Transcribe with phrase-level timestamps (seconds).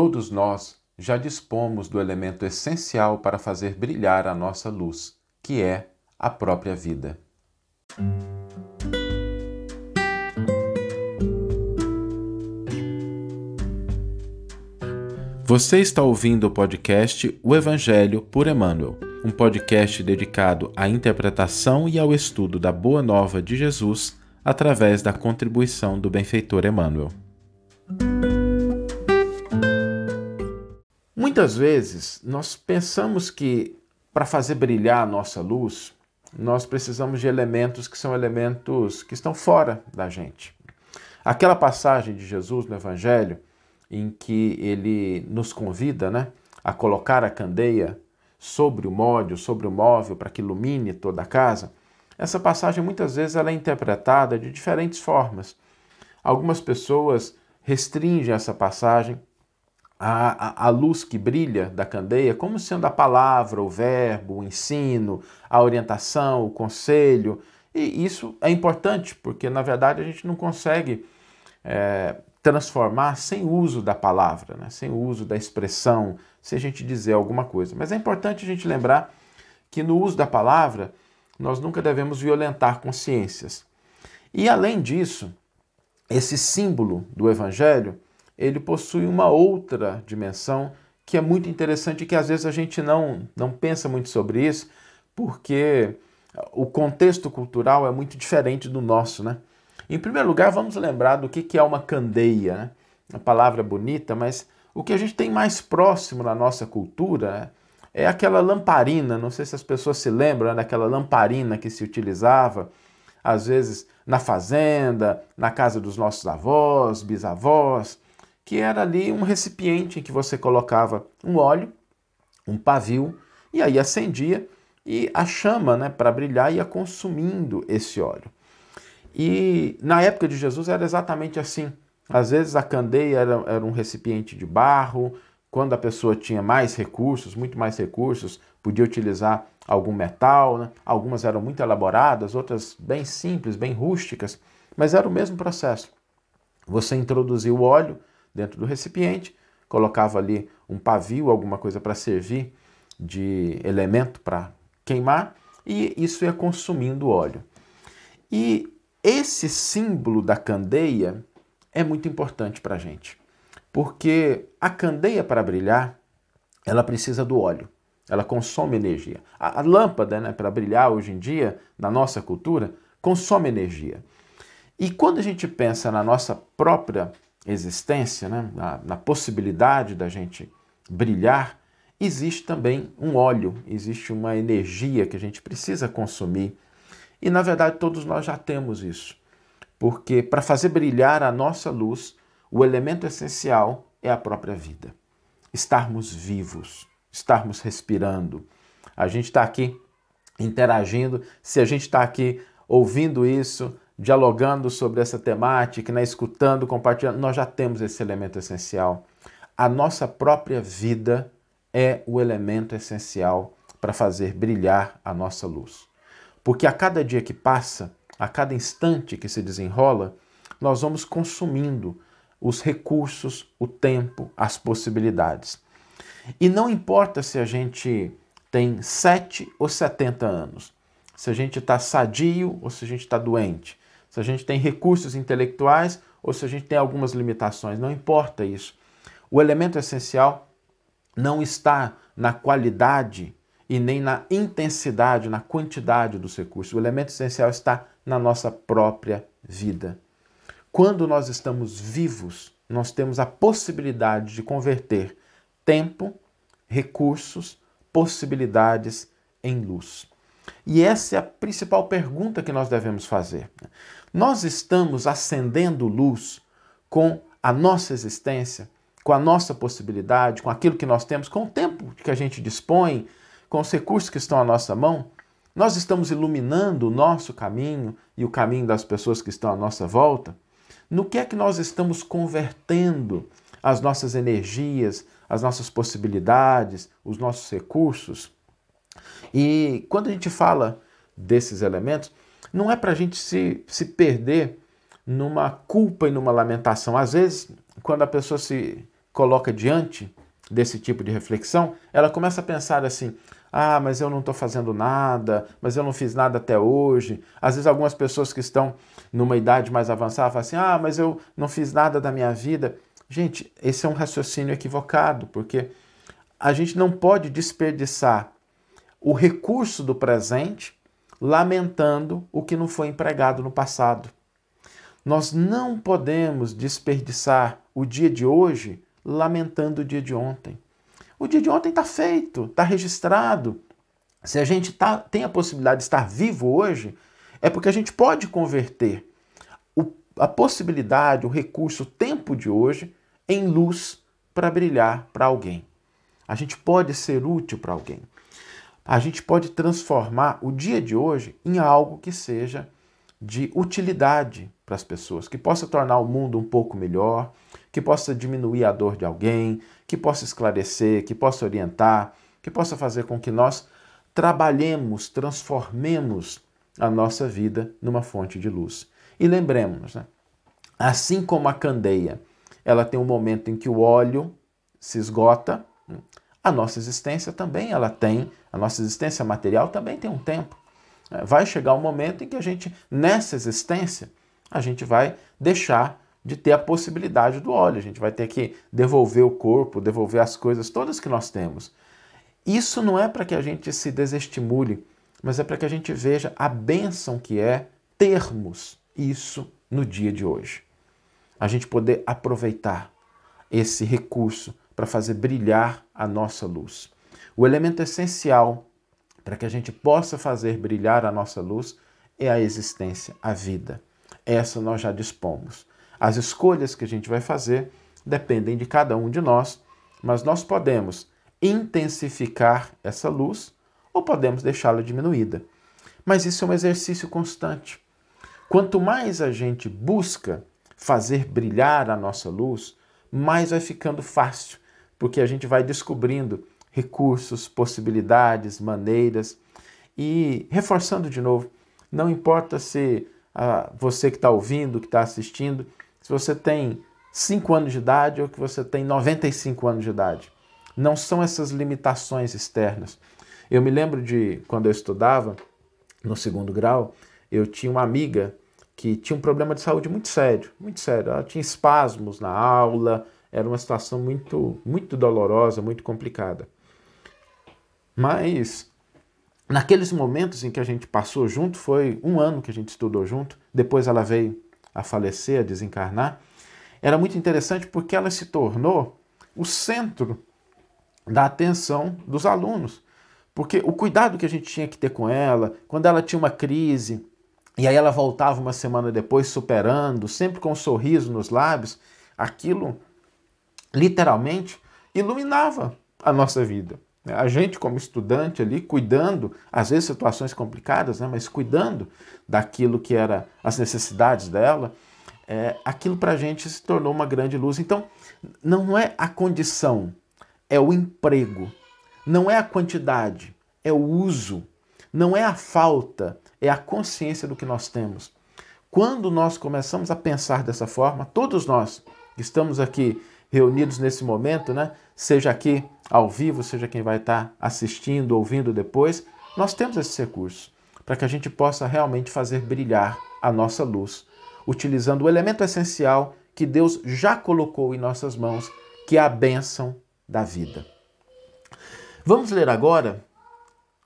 [0.00, 5.88] Todos nós já dispomos do elemento essencial para fazer brilhar a nossa luz, que é
[6.16, 7.18] a própria vida.
[15.42, 21.98] Você está ouvindo o podcast O Evangelho por Emmanuel, um podcast dedicado à interpretação e
[21.98, 27.10] ao estudo da Boa Nova de Jesus através da contribuição do benfeitor Emmanuel.
[31.38, 33.78] Muitas vezes nós pensamos que
[34.12, 35.94] para fazer brilhar a nossa luz,
[36.36, 40.52] nós precisamos de elementos que são elementos que estão fora da gente.
[41.24, 43.38] Aquela passagem de Jesus no Evangelho
[43.88, 46.26] em que ele nos convida né,
[46.64, 47.96] a colocar a candeia
[48.36, 51.72] sobre o móvel, sobre o móvel, para que ilumine toda a casa,
[52.18, 55.54] essa passagem muitas vezes ela é interpretada de diferentes formas.
[56.20, 59.20] Algumas pessoas restringem essa passagem
[59.98, 65.22] à, à, luz que brilha da candeia como sendo a palavra, o verbo, o ensino,
[65.50, 67.40] a orientação, o conselho.
[67.74, 71.04] E isso é importante, porque na verdade a gente não consegue
[71.64, 74.70] é, transformar sem uso da palavra, né?
[74.70, 77.74] sem uso da expressão, se a gente dizer alguma coisa.
[77.76, 79.12] Mas é importante a gente lembrar
[79.70, 80.92] que no uso da palavra
[81.38, 83.64] nós nunca devemos violentar consciências.
[84.32, 85.32] E além disso,
[86.08, 87.98] esse símbolo do evangelho,
[88.38, 90.72] ele possui uma outra dimensão
[91.04, 94.46] que é muito interessante e que às vezes a gente não, não pensa muito sobre
[94.46, 94.70] isso,
[95.16, 95.96] porque
[96.52, 99.38] o contexto cultural é muito diferente do nosso, né?
[99.90, 102.54] Em primeiro lugar, vamos lembrar do que é uma candeia.
[102.54, 102.70] Né?
[103.10, 107.50] Uma palavra bonita, mas o que a gente tem mais próximo na nossa cultura né?
[107.94, 109.16] é aquela lamparina.
[109.16, 110.56] Não sei se as pessoas se lembram né?
[110.56, 112.70] daquela lamparina que se utilizava,
[113.24, 117.98] às vezes na fazenda, na casa dos nossos avós, bisavós,
[118.48, 121.70] que era ali um recipiente em que você colocava um óleo,
[122.46, 123.14] um pavio,
[123.52, 124.48] e aí acendia
[124.86, 128.30] e a chama né, para brilhar ia consumindo esse óleo.
[129.14, 131.70] E na época de Jesus era exatamente assim.
[132.08, 135.12] Às vezes a candeia era, era um recipiente de barro,
[135.50, 140.56] quando a pessoa tinha mais recursos, muito mais recursos, podia utilizar algum metal.
[140.56, 140.70] Né?
[140.86, 144.40] Algumas eram muito elaboradas, outras bem simples, bem rústicas,
[144.74, 145.90] mas era o mesmo processo.
[146.66, 147.98] Você introduzia o óleo
[148.34, 149.34] dentro do recipiente,
[149.68, 152.54] colocava ali um pavio, alguma coisa para servir
[152.98, 154.52] de elemento para
[154.84, 157.44] queimar, e isso ia consumindo óleo.
[158.30, 158.72] E
[159.02, 161.24] esse símbolo da candeia
[161.72, 163.18] é muito importante para a gente,
[163.72, 165.98] porque a candeia para brilhar,
[166.66, 167.68] ela precisa do óleo,
[168.08, 169.22] ela consome energia.
[169.38, 174.02] A, a lâmpada, né, para brilhar hoje em dia, na nossa cultura, consome energia.
[174.78, 177.12] E quando a gente pensa na nossa própria
[177.52, 180.52] existência, né, na, na possibilidade da gente
[180.88, 181.58] brilhar,
[181.98, 186.56] existe também um óleo, existe uma energia que a gente precisa consumir
[187.20, 189.16] e na verdade todos nós já temos isso.
[189.78, 192.16] Porque para fazer brilhar a nossa luz,
[192.50, 194.94] o elemento essencial é a própria vida.
[195.52, 198.46] Estarmos vivos, estarmos respirando.
[198.96, 199.80] A gente está aqui
[200.38, 207.18] interagindo, se a gente está aqui ouvindo isso, dialogando sobre essa temática, né, escutando, compartilhando,
[207.18, 209.04] nós já temos esse elemento essencial.
[209.56, 211.32] A nossa própria vida
[211.74, 215.88] é o elemento essencial para fazer brilhar a nossa luz.
[216.44, 220.16] Porque a cada dia que passa, a cada instante que se desenrola,
[220.60, 222.00] nós vamos consumindo
[222.40, 225.60] os recursos, o tempo, as possibilidades.
[226.40, 228.12] E não importa se a gente
[228.50, 230.72] tem 7 ou 70 anos,
[231.16, 234.58] se a gente está sadio ou se a gente está doente, se a gente tem
[234.58, 238.76] recursos intelectuais ou se a gente tem algumas limitações, não importa isso.
[239.30, 240.48] O elemento essencial
[241.16, 243.34] não está na qualidade
[243.68, 246.72] e nem na intensidade, na quantidade dos recursos.
[246.72, 249.98] O elemento essencial está na nossa própria vida.
[250.72, 255.16] Quando nós estamos vivos, nós temos a possibilidade de converter
[255.64, 256.14] tempo,
[256.66, 257.58] recursos,
[257.92, 259.10] possibilidades
[259.42, 260.06] em luz.
[260.66, 263.50] E essa é a principal pergunta que nós devemos fazer.
[264.12, 266.40] Nós estamos acendendo luz
[266.88, 268.68] com a nossa existência,
[269.04, 272.40] com a nossa possibilidade, com aquilo que nós temos, com o tempo que a gente
[272.40, 273.06] dispõe,
[273.48, 275.06] com os recursos que estão à nossa mão,
[275.54, 279.86] nós estamos iluminando o nosso caminho e o caminho das pessoas que estão à nossa
[279.86, 280.36] volta?
[280.88, 283.28] No que é que nós estamos convertendo
[283.62, 288.30] as nossas energias, as nossas possibilidades, os nossos recursos?
[289.32, 290.80] E quando a gente fala
[291.16, 292.12] desses elementos,
[292.52, 294.58] não é para a gente se, se perder
[295.06, 296.96] numa culpa e numa lamentação.
[296.96, 297.50] Às vezes,
[297.82, 300.14] quando a pessoa se coloca diante
[300.50, 303.16] desse tipo de reflexão, ela começa a pensar assim:
[303.52, 307.22] ah, mas eu não estou fazendo nada, mas eu não fiz nada até hoje.
[307.40, 308.74] Às vezes, algumas pessoas que estão
[309.12, 312.76] numa idade mais avançada falam assim: ah, mas eu não fiz nada da minha vida.
[313.08, 315.70] Gente, esse é um raciocínio equivocado, porque
[316.38, 318.32] a gente não pode desperdiçar
[319.00, 320.78] o recurso do presente
[321.20, 324.08] lamentando o que não foi empregado no passado.
[325.04, 330.58] Nós não podemos desperdiçar o dia de hoje lamentando o dia de ontem.
[331.18, 333.60] O dia de ontem está feito, está registrado.
[334.22, 336.96] Se a gente tá, tem a possibilidade de estar vivo hoje,
[337.40, 339.08] é porque a gente pode converter
[339.74, 342.94] o, a possibilidade, o recurso, o tempo de hoje
[343.28, 344.02] em luz
[344.34, 345.64] para brilhar para alguém.
[346.26, 348.00] A gente pode ser útil para alguém.
[348.88, 352.66] A gente pode transformar o dia de hoje em algo que seja
[353.20, 357.34] de utilidade para as pessoas, que possa tornar o mundo um pouco melhor,
[357.70, 362.78] que possa diminuir a dor de alguém, que possa esclarecer, que possa orientar, que possa
[362.78, 363.68] fazer com que nós
[364.14, 366.40] trabalhemos, transformemos
[366.80, 368.88] a nossa vida numa fonte de luz.
[369.20, 370.06] E lembremos, né?
[370.78, 372.22] assim como a candeia,
[372.64, 374.34] ela tem um momento em que o óleo
[374.80, 375.66] se esgota,
[376.42, 380.56] a nossa existência também ela tem, a nossa existência material também tem um tempo.
[381.24, 384.10] Vai chegar um momento em que a gente, nessa existência,
[384.50, 387.78] a gente vai deixar de ter a possibilidade do óleo.
[387.78, 391.72] A gente vai ter que devolver o corpo, devolver as coisas todas que nós temos.
[392.44, 394.86] Isso não é para que a gente se desestimule,
[395.22, 400.12] mas é para que a gente veja a bênção que é termos isso no dia
[400.12, 400.62] de hoje.
[401.40, 402.92] A gente poder aproveitar
[403.50, 406.90] esse recurso para fazer brilhar a nossa luz.
[407.36, 408.66] O elemento essencial
[409.24, 411.76] para que a gente possa fazer brilhar a nossa luz
[412.18, 413.82] é a existência, a vida.
[414.24, 415.66] Essa nós já dispomos.
[416.00, 417.70] As escolhas que a gente vai fazer
[418.04, 419.62] dependem de cada um de nós,
[420.02, 421.08] mas nós podemos
[421.42, 423.54] intensificar essa luz
[423.92, 425.42] ou podemos deixá-la diminuída.
[426.04, 427.80] Mas isso é um exercício constante.
[428.48, 430.44] Quanto mais a gente busca
[430.76, 432.76] fazer brilhar a nossa luz,
[433.10, 434.58] mais vai ficando fácil,
[434.98, 436.46] porque a gente vai descobrindo
[436.78, 439.36] recursos, possibilidades, maneiras
[439.96, 441.50] e reforçando de novo,
[441.90, 445.66] não importa se ah, você que está ouvindo, que está assistindo,
[446.00, 446.80] se você tem
[447.12, 450.32] 5 anos de idade ou que você tem 95 anos de idade.
[450.76, 452.96] Não são essas limitações externas.
[453.50, 455.34] Eu me lembro de quando eu estudava
[456.04, 456.94] no segundo grau,
[457.30, 458.36] eu tinha uma amiga
[458.76, 461.10] que tinha um problema de saúde muito sério, muito sério.
[461.10, 466.48] Ela tinha espasmos na aula, era uma situação muito, muito dolorosa, muito complicada.
[467.98, 468.70] Mas
[469.48, 473.04] naqueles momentos em que a gente passou junto, foi um ano que a gente estudou
[473.04, 474.40] junto, depois ela veio
[474.72, 476.20] a falecer, a desencarnar,
[476.80, 479.00] era muito interessante porque ela se tornou
[479.34, 480.24] o centro
[481.04, 482.84] da atenção dos alunos.
[483.34, 486.30] Porque o cuidado que a gente tinha que ter com ela, quando ela tinha uma
[486.30, 487.04] crise,
[487.56, 491.80] e aí ela voltava uma semana depois superando, sempre com um sorriso nos lábios,
[492.16, 492.78] aquilo
[493.74, 494.56] literalmente
[494.94, 496.78] iluminava a nossa vida.
[497.04, 501.88] A gente, como estudante ali, cuidando, às vezes situações complicadas, né, mas cuidando
[502.28, 504.74] daquilo que era as necessidades dela,
[505.26, 507.58] é, aquilo para a gente se tornou uma grande luz.
[507.58, 507.84] Então,
[508.42, 509.94] não é a condição,
[510.50, 511.50] é o emprego,
[512.06, 514.42] não é a quantidade, é o uso,
[514.92, 518.12] não é a falta, é a consciência do que nós temos.
[518.70, 521.82] Quando nós começamos a pensar dessa forma, todos nós
[522.16, 527.34] que estamos aqui reunidos nesse momento, né, seja aqui ao vivo, seja quem vai estar
[527.40, 529.06] assistindo, ouvindo depois,
[529.36, 530.52] nós temos esse recurso
[530.84, 534.06] para que a gente possa realmente fazer brilhar a nossa luz,
[534.46, 538.50] utilizando o elemento essencial que Deus já colocou em nossas mãos,
[538.86, 539.76] que é a bênção
[540.08, 540.64] da vida.
[542.04, 543.04] Vamos ler agora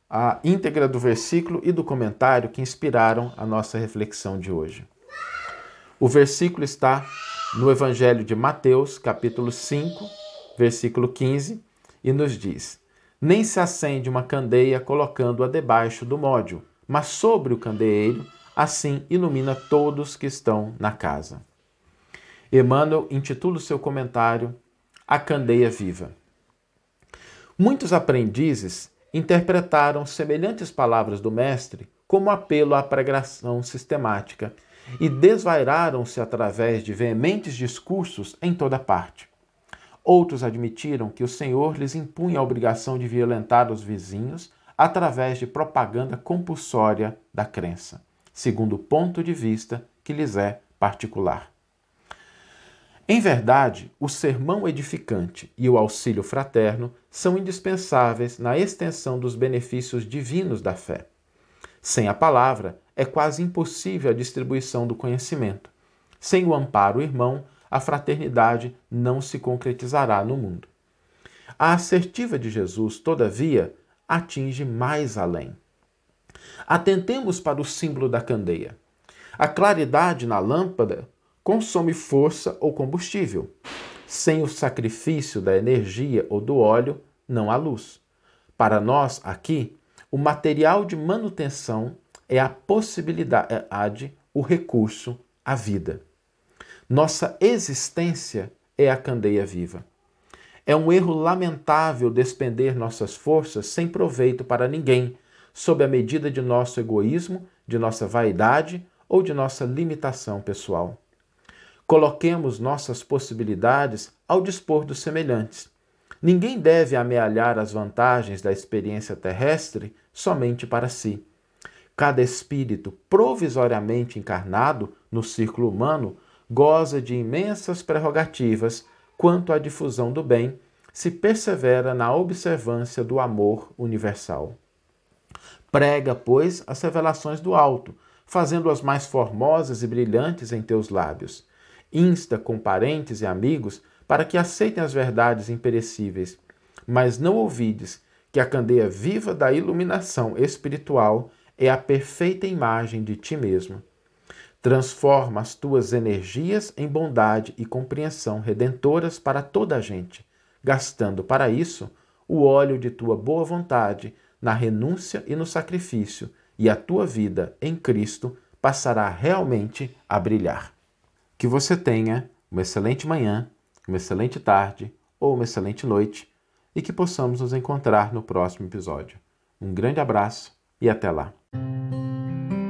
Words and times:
a 0.09 0.39
íntegra 0.45 0.87
do 0.87 0.99
versículo 0.99 1.61
e 1.65 1.73
do 1.73 1.83
comentário 1.83 2.51
que 2.51 2.61
inspiraram 2.61 3.33
a 3.37 3.45
nossa 3.45 3.79
reflexão 3.79 4.39
de 4.39 4.53
hoje. 4.53 4.87
O 5.99 6.07
versículo 6.07 6.63
está 6.63 7.05
no 7.55 7.71
Evangelho 7.71 8.25
de 8.25 8.35
Mateus, 8.35 8.99
capítulo 8.99 9.53
5, 9.53 10.09
versículo 10.57 11.09
15, 11.09 11.63
e 12.03 12.13
nos 12.13 12.33
diz: 12.33 12.81
Nem 13.21 13.45
se 13.45 13.61
acende 13.61 14.09
uma 14.09 14.23
candeia 14.23 14.81
colocando-a 14.81 15.49
debaixo 15.49 16.05
do 16.05 16.17
módio, 16.17 16.63
mas 16.89 17.09
sobre 17.09 17.53
o 17.53 17.59
candeeiro, 17.59 18.27
assim 18.57 19.05
ilumina 19.11 19.55
todos 19.55 20.17
que 20.17 20.27
estão 20.27 20.75
na 20.79 20.93
casa. 20.93 21.45
Emmanuel 22.51 23.07
intitula 23.11 23.57
o 23.57 23.61
seu 23.61 23.79
comentário 23.79 24.55
A 25.07 25.19
Candeia 25.19 25.71
Viva. 25.71 26.13
Muitos 27.59 27.93
aprendizes 27.93 28.91
interpretaram 29.13 30.07
semelhantes 30.07 30.71
palavras 30.71 31.21
do 31.21 31.31
Mestre 31.31 31.89
como 32.09 32.31
apelo 32.31 32.75
à 32.75 32.83
pregação 32.83 33.63
sistemática 33.63 34.55
e 35.01 35.09
desvairaram-se 35.09 36.21
através 36.21 36.83
de 36.83 36.93
veementes 36.93 37.55
discursos 37.55 38.37
em 38.43 38.53
toda 38.53 38.79
parte. 38.79 39.29
Outros 40.05 40.43
admitiram 40.43 41.09
que 41.09 41.23
o 41.23 41.29
Senhor 41.29 41.77
lhes 41.77 41.95
impunha 41.95 42.39
a 42.39 42.43
obrigação 42.43 42.99
de 42.99 43.07
violentar 43.07 43.71
os 43.71 43.83
vizinhos 43.83 44.53
através 44.77 45.39
de 45.39 45.47
propaganda 45.47 46.17
compulsória 46.17 47.17
da 47.33 47.45
crença, 47.45 48.05
segundo 48.33 48.75
o 48.75 48.79
ponto 48.79 49.23
de 49.23 49.33
vista 49.33 49.87
que 50.03 50.13
lhes 50.13 50.37
é 50.37 50.61
particular. 50.79 51.53
Em 53.09 53.21
verdade, 53.21 53.93
o 54.01 54.09
sermão 54.09 54.67
edificante 54.67 55.53
e 55.57 55.69
o 55.69 55.77
auxílio 55.77 56.23
fraterno 56.23 56.93
são 57.11 57.37
indispensáveis 57.37 58.39
na 58.39 58.57
extensão 58.57 59.19
dos 59.19 59.35
benefícios 59.35 60.09
divinos 60.09 60.63
da 60.63 60.75
fé. 60.75 61.07
Sem 61.81 62.09
a 62.09 62.15
palavra, 62.15 62.81
é 62.97 63.05
quase 63.05 63.43
impossível 63.43 64.11
a 64.11 64.15
distribuição 64.15 64.87
do 64.87 64.95
conhecimento. 64.95 65.71
Sem 66.21 66.47
o 66.47 66.55
amparo 66.55 67.03
irmão, 67.03 67.45
a 67.71 67.81
fraternidade 67.81 68.77
não 68.91 69.21
se 69.21 69.39
concretizará 69.39 70.25
no 70.25 70.37
mundo. 70.37 70.69
A 71.59 71.73
assertiva 71.73 72.39
de 72.39 72.51
Jesus, 72.51 72.99
todavia, 72.99 73.75
atinge 74.07 74.65
mais 74.65 75.17
além. 75.17 75.57
Atentemos 76.67 77.41
para 77.41 77.61
o 77.61 77.65
símbolo 77.65 78.09
da 78.09 78.21
candeia. 78.21 78.77
A 79.39 79.49
claridade 79.49 80.27
na 80.27 80.39
lâmpada 80.39 81.09
consome 81.43 81.95
força 81.95 82.57
ou 82.61 82.73
combustível. 82.73 83.51
Sem 84.07 84.43
o 84.43 84.49
sacrifício 84.49 85.41
da 85.41 85.57
energia 85.57 86.27
ou 86.29 86.41
do 86.41 86.59
óleo, 86.59 87.01
não 87.27 87.51
há 87.51 87.57
luz. 87.57 88.01
Para 88.57 88.81
nós, 88.81 89.21
aqui, 89.25 89.77
o 90.11 90.19
material 90.19 90.85
de 90.85 90.95
manutenção 90.95 91.97
é 92.33 92.39
a 92.39 92.49
possibilidade, 92.49 94.17
o 94.33 94.41
recurso, 94.41 95.21
a 95.45 95.55
vida. 95.55 96.01
Nossa 96.89 97.37
existência 97.39 98.51
é 98.79 98.91
a 98.91 98.97
candeia 98.97 99.45
viva. 99.45 99.85
É 100.65 100.75
um 100.75 100.91
erro 100.91 101.13
lamentável 101.13 102.09
despender 102.09 102.75
nossas 102.75 103.15
forças 103.15 103.67
sem 103.67 103.87
proveito 103.87 104.45
para 104.45 104.67
ninguém, 104.67 105.19
sob 105.53 105.85
a 105.85 105.89
medida 105.89 106.31
de 106.31 106.41
nosso 106.41 106.81
egoísmo, 106.81 107.47
de 107.69 107.79
nossa 107.79 108.07
vaidade 108.07 108.83
ou 109.07 109.23
de 109.23 109.35
nossa 109.35 109.67
limitação 109.67 110.41
pessoal. 110.41 111.03
Coloquemos 111.87 112.59
nossas 112.59 113.03
possibilidades 113.03 114.11
ao 114.27 114.41
dispor 114.41 114.87
dos 114.87 115.01
semelhantes. 115.01 115.71
Ninguém 116.23 116.59
deve 116.59 116.97
amealhar 116.97 117.59
as 117.59 117.73
vantagens 117.73 118.41
da 118.41 118.51
experiência 118.51 119.15
terrestre 119.15 119.95
somente 120.15 120.67
para 120.67 120.89
si. 120.89 121.23
Cada 121.97 122.23
espírito 122.23 122.93
provisoriamente 123.09 124.19
encarnado 124.19 124.93
no 125.11 125.23
círculo 125.23 125.69
humano 125.69 126.17
goza 126.51 127.01
de 127.01 127.15
imensas 127.15 127.83
prerrogativas 127.83 128.85
quanto 129.17 129.53
à 129.53 129.59
difusão 129.59 130.13
do 130.13 130.23
bem, 130.23 130.59
se 130.93 131.11
persevera 131.11 131.95
na 131.95 132.15
observância 132.15 133.03
do 133.03 133.21
amor 133.21 133.73
universal. 133.79 134.55
Prega, 135.71 136.15
pois, 136.15 136.63
as 136.67 136.83
revelações 136.83 137.41
do 137.41 137.55
alto, 137.55 137.95
fazendo-as 138.27 138.83
mais 138.83 139.07
formosas 139.07 139.83
e 139.83 139.87
brilhantes 139.87 140.53
em 140.53 140.61
teus 140.61 140.89
lábios. 140.91 141.47
Insta 141.93 142.39
com 142.39 142.59
parentes 142.59 143.21
e 143.21 143.27
amigos 143.27 143.83
para 144.07 144.25
que 144.25 144.37
aceitem 144.37 144.83
as 144.83 144.93
verdades 144.93 145.49
imperecíveis, 145.49 146.39
mas 146.87 147.19
não 147.19 147.37
ouvides 147.37 148.03
que 148.31 148.41
a 148.41 148.47
candeia 148.47 148.89
viva 148.89 149.35
da 149.35 149.53
iluminação 149.53 150.37
espiritual 150.37 151.31
é 151.57 151.71
a 151.71 151.77
perfeita 151.77 152.47
imagem 152.47 153.05
de 153.05 153.17
ti 153.17 153.37
mesmo. 153.37 153.83
Transforma 154.61 155.41
as 155.41 155.55
tuas 155.55 155.93
energias 155.93 156.73
em 156.77 156.87
bondade 156.87 157.53
e 157.59 157.67
compreensão 157.67 158.41
redentoras 158.41 159.19
para 159.19 159.43
toda 159.43 159.77
a 159.77 159.81
gente, 159.81 160.25
gastando 160.63 161.25
para 161.25 161.49
isso 161.49 161.91
o 162.29 162.45
óleo 162.45 162.79
de 162.79 162.91
tua 162.91 163.17
boa 163.17 163.45
vontade 163.45 164.15
na 164.41 164.55
renúncia 164.55 165.25
e 165.27 165.37
no 165.37 165.45
sacrifício, 165.45 166.31
e 166.59 166.69
a 166.69 166.77
tua 166.77 167.07
vida 167.07 167.57
em 167.61 167.75
Cristo 167.75 168.37
passará 168.61 169.09
realmente 169.09 169.97
a 170.09 170.19
brilhar. 170.19 170.73
Que 171.37 171.47
você 171.47 171.77
tenha 171.77 172.31
uma 172.51 172.63
excelente 172.63 173.07
manhã, 173.07 173.51
uma 173.89 173.97
excelente 173.97 174.39
tarde 174.39 174.93
ou 175.19 175.35
uma 175.35 175.45
excelente 175.45 175.87
noite 175.87 176.33
e 176.75 176.81
que 176.81 176.93
possamos 176.93 177.41
nos 177.41 177.53
encontrar 177.53 178.13
no 178.13 178.23
próximo 178.23 178.67
episódio. 178.67 179.19
Um 179.61 179.75
grande 179.75 180.01
abraço 180.01 180.57
e 180.81 180.89
até 180.89 181.11
lá! 181.11 181.42
Thank 181.53 182.53
you. 182.53 182.62